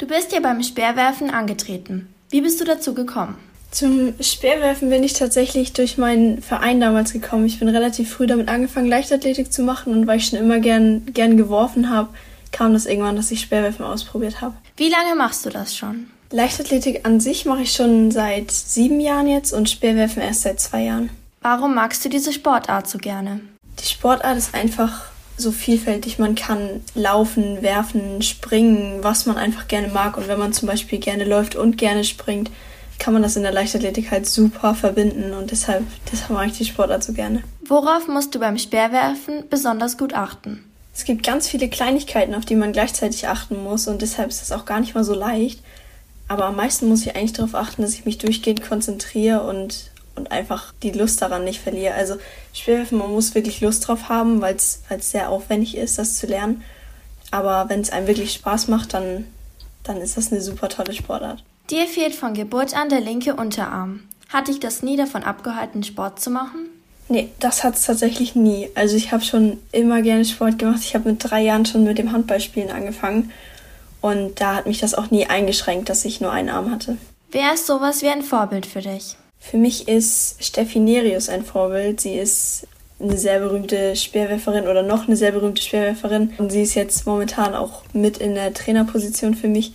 [0.00, 2.08] Du bist ja beim Speerwerfen angetreten.
[2.30, 3.36] Wie bist du dazu gekommen?
[3.70, 7.44] Zum Speerwerfen bin ich tatsächlich durch meinen Verein damals gekommen.
[7.44, 11.04] Ich bin relativ früh damit angefangen, Leichtathletik zu machen und weil ich schon immer gern,
[11.12, 12.08] gern geworfen habe,
[12.50, 14.54] kam das irgendwann, dass ich Speerwerfen ausprobiert habe.
[14.78, 16.06] Wie lange machst du das schon?
[16.30, 20.84] Leichtathletik an sich mache ich schon seit sieben Jahren jetzt und Speerwerfen erst seit zwei
[20.84, 21.10] Jahren.
[21.42, 23.40] Warum magst du diese Sportart so gerne?
[23.78, 25.09] Die Sportart ist einfach
[25.40, 26.18] so vielfältig.
[26.18, 30.16] Man kann laufen, werfen, springen, was man einfach gerne mag.
[30.16, 32.50] Und wenn man zum Beispiel gerne läuft und gerne springt,
[32.98, 35.32] kann man das in der Leichtathletik halt super verbinden.
[35.32, 37.42] Und deshalb, deshalb mag ich die Sportart so gerne.
[37.66, 40.64] Worauf musst du beim Speerwerfen besonders gut achten?
[40.94, 43.88] Es gibt ganz viele Kleinigkeiten, auf die man gleichzeitig achten muss.
[43.88, 45.62] Und deshalb ist das auch gar nicht mal so leicht.
[46.28, 49.89] Aber am meisten muss ich eigentlich darauf achten, dass ich mich durchgehend konzentriere und
[50.20, 51.94] und einfach die Lust daran nicht verliere.
[51.94, 52.16] Also
[52.52, 56.62] Speerwerfen, man muss wirklich Lust drauf haben, weil es sehr aufwendig ist, das zu lernen.
[57.30, 59.26] Aber wenn es einem wirklich Spaß macht, dann,
[59.82, 61.42] dann ist das eine super tolle Sportart.
[61.70, 64.00] Dir fehlt von Geburt an der linke Unterarm.
[64.28, 66.68] Hat dich das nie davon abgehalten, Sport zu machen?
[67.08, 68.68] Nee, das hat es tatsächlich nie.
[68.74, 70.80] Also ich habe schon immer gerne Sport gemacht.
[70.82, 73.32] Ich habe mit drei Jahren schon mit dem Handballspielen angefangen.
[74.00, 76.96] Und da hat mich das auch nie eingeschränkt, dass ich nur einen Arm hatte.
[77.32, 79.16] Wer ist sowas wie ein Vorbild für dich?
[79.40, 82.00] Für mich ist Steffi Nerius ein Vorbild.
[82.00, 82.68] Sie ist
[83.00, 86.34] eine sehr berühmte Speerwerferin oder noch eine sehr berühmte Speerwerferin.
[86.38, 89.72] Und sie ist jetzt momentan auch mit in der Trainerposition für mich.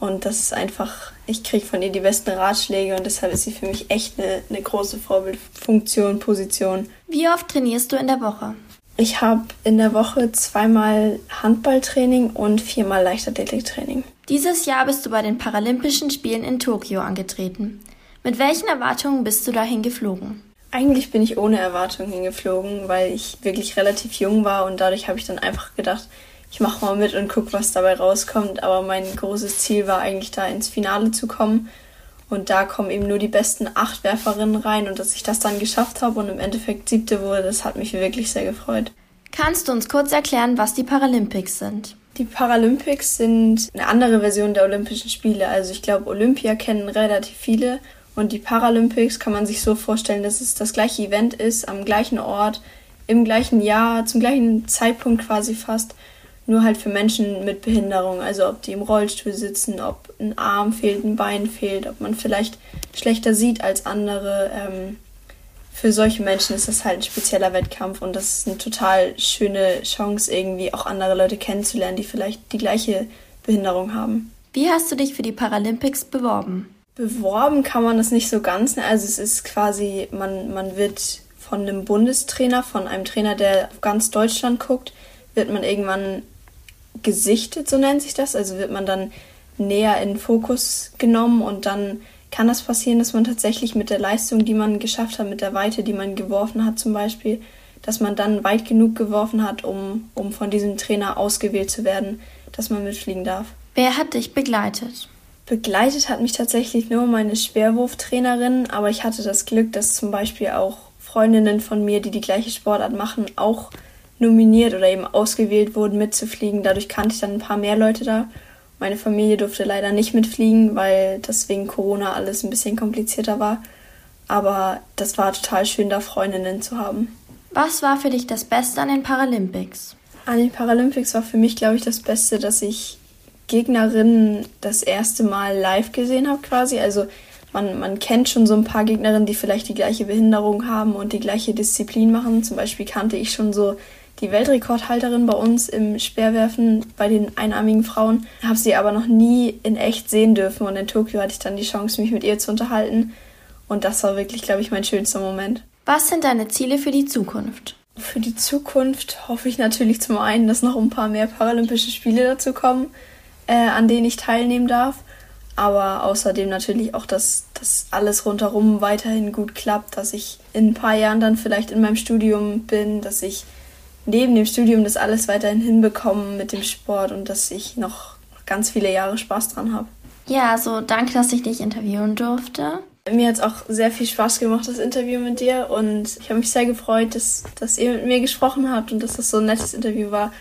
[0.00, 3.52] Und das ist einfach, ich kriege von ihr die besten Ratschläge und deshalb ist sie
[3.52, 6.88] für mich echt eine, eine große Vorbildfunktion, Position.
[7.06, 8.56] Wie oft trainierst du in der Woche?
[8.96, 14.02] Ich habe in der Woche zweimal Handballtraining und viermal Leichtathletiktraining.
[14.28, 17.80] Dieses Jahr bist du bei den Paralympischen Spielen in Tokio angetreten.
[18.24, 20.42] Mit welchen Erwartungen bist du dahin geflogen?
[20.70, 25.18] Eigentlich bin ich ohne Erwartungen hingeflogen, weil ich wirklich relativ jung war und dadurch habe
[25.18, 26.08] ich dann einfach gedacht,
[26.52, 28.62] ich mache mal mit und gucke, was dabei rauskommt.
[28.62, 31.68] Aber mein großes Ziel war eigentlich da ins Finale zu kommen.
[32.30, 35.58] Und da kommen eben nur die besten acht Werferinnen rein und dass ich das dann
[35.58, 38.92] geschafft habe und im Endeffekt siebte wurde, das hat mich wirklich sehr gefreut.
[39.32, 41.96] Kannst du uns kurz erklären, was die Paralympics sind?
[42.16, 45.48] Die Paralympics sind eine andere Version der Olympischen Spiele.
[45.48, 47.80] Also ich glaube, Olympia kennen relativ viele
[48.14, 51.84] und die Paralympics kann man sich so vorstellen, dass es das gleiche Event ist, am
[51.84, 52.60] gleichen Ort,
[53.06, 55.94] im gleichen Jahr, zum gleichen Zeitpunkt quasi fast,
[56.46, 58.20] nur halt für Menschen mit Behinderung.
[58.20, 62.14] Also ob die im Rollstuhl sitzen, ob ein Arm fehlt, ein Bein fehlt, ob man
[62.14, 62.58] vielleicht
[62.94, 64.50] schlechter sieht als andere.
[64.54, 64.96] Ähm,
[65.72, 69.82] für solche Menschen ist das halt ein spezieller Wettkampf und das ist eine total schöne
[69.82, 73.06] Chance, irgendwie auch andere Leute kennenzulernen, die vielleicht die gleiche
[73.42, 74.30] Behinderung haben.
[74.52, 76.68] Wie hast du dich für die Paralympics beworben?
[76.94, 78.76] Beworben kann man das nicht so ganz.
[78.76, 78.84] Ne?
[78.84, 83.80] Also es ist quasi, man, man wird von einem Bundestrainer, von einem Trainer, der auf
[83.80, 84.92] ganz Deutschland guckt,
[85.34, 86.22] wird man irgendwann
[87.02, 88.36] gesichtet, so nennt sich das.
[88.36, 89.12] Also wird man dann
[89.58, 94.44] näher in Fokus genommen und dann kann das passieren, dass man tatsächlich mit der Leistung,
[94.44, 97.40] die man geschafft hat, mit der Weite, die man geworfen hat zum Beispiel,
[97.82, 102.20] dass man dann weit genug geworfen hat, um, um von diesem Trainer ausgewählt zu werden,
[102.52, 103.46] dass man mitfliegen darf.
[103.74, 105.08] Wer hat dich begleitet?
[105.46, 110.50] Begleitet hat mich tatsächlich nur meine Schwerwurftrainerin, aber ich hatte das Glück, dass zum Beispiel
[110.50, 113.70] auch Freundinnen von mir, die die gleiche Sportart machen, auch
[114.18, 116.62] nominiert oder eben ausgewählt wurden, mitzufliegen.
[116.62, 118.28] Dadurch kannte ich dann ein paar mehr Leute da.
[118.78, 123.62] Meine Familie durfte leider nicht mitfliegen, weil das wegen Corona alles ein bisschen komplizierter war.
[124.28, 127.14] Aber das war total schön, da Freundinnen zu haben.
[127.50, 129.96] Was war für dich das Beste an den Paralympics?
[130.24, 132.96] An den Paralympics war für mich, glaube ich, das Beste, dass ich
[133.52, 136.80] Gegnerinnen das erste Mal live gesehen habe quasi.
[136.80, 137.04] Also
[137.52, 141.12] man, man kennt schon so ein paar Gegnerinnen, die vielleicht die gleiche Behinderung haben und
[141.12, 142.42] die gleiche Disziplin machen.
[142.42, 143.76] Zum Beispiel kannte ich schon so
[144.22, 149.60] die Weltrekordhalterin bei uns im Speerwerfen bei den einarmigen Frauen, habe sie aber noch nie
[149.62, 152.38] in echt sehen dürfen und in Tokio hatte ich dann die Chance, mich mit ihr
[152.38, 153.12] zu unterhalten
[153.68, 155.62] und das war wirklich, glaube ich, mein schönster Moment.
[155.84, 157.74] Was sind deine Ziele für die Zukunft?
[157.96, 162.24] Für die Zukunft hoffe ich natürlich zum einen, dass noch ein paar mehr Paralympische Spiele
[162.24, 162.86] dazu kommen
[163.46, 164.96] äh, an denen ich teilnehmen darf.
[165.54, 170.74] Aber außerdem natürlich auch, dass das alles rundherum weiterhin gut klappt, dass ich in ein
[170.74, 173.44] paar Jahren dann vielleicht in meinem Studium bin, dass ich
[174.06, 178.16] neben dem Studium das alles weiterhin hinbekomme mit dem Sport und dass ich noch
[178.46, 179.88] ganz viele Jahre Spaß dran habe.
[180.26, 182.80] Ja, also danke, dass ich dich interviewen durfte.
[183.10, 185.70] Mir hat es auch sehr viel Spaß gemacht, das Interview mit dir.
[185.70, 189.14] Und ich habe mich sehr gefreut, dass, dass ihr mit mir gesprochen habt und dass
[189.16, 190.32] das so ein nettes Interview war.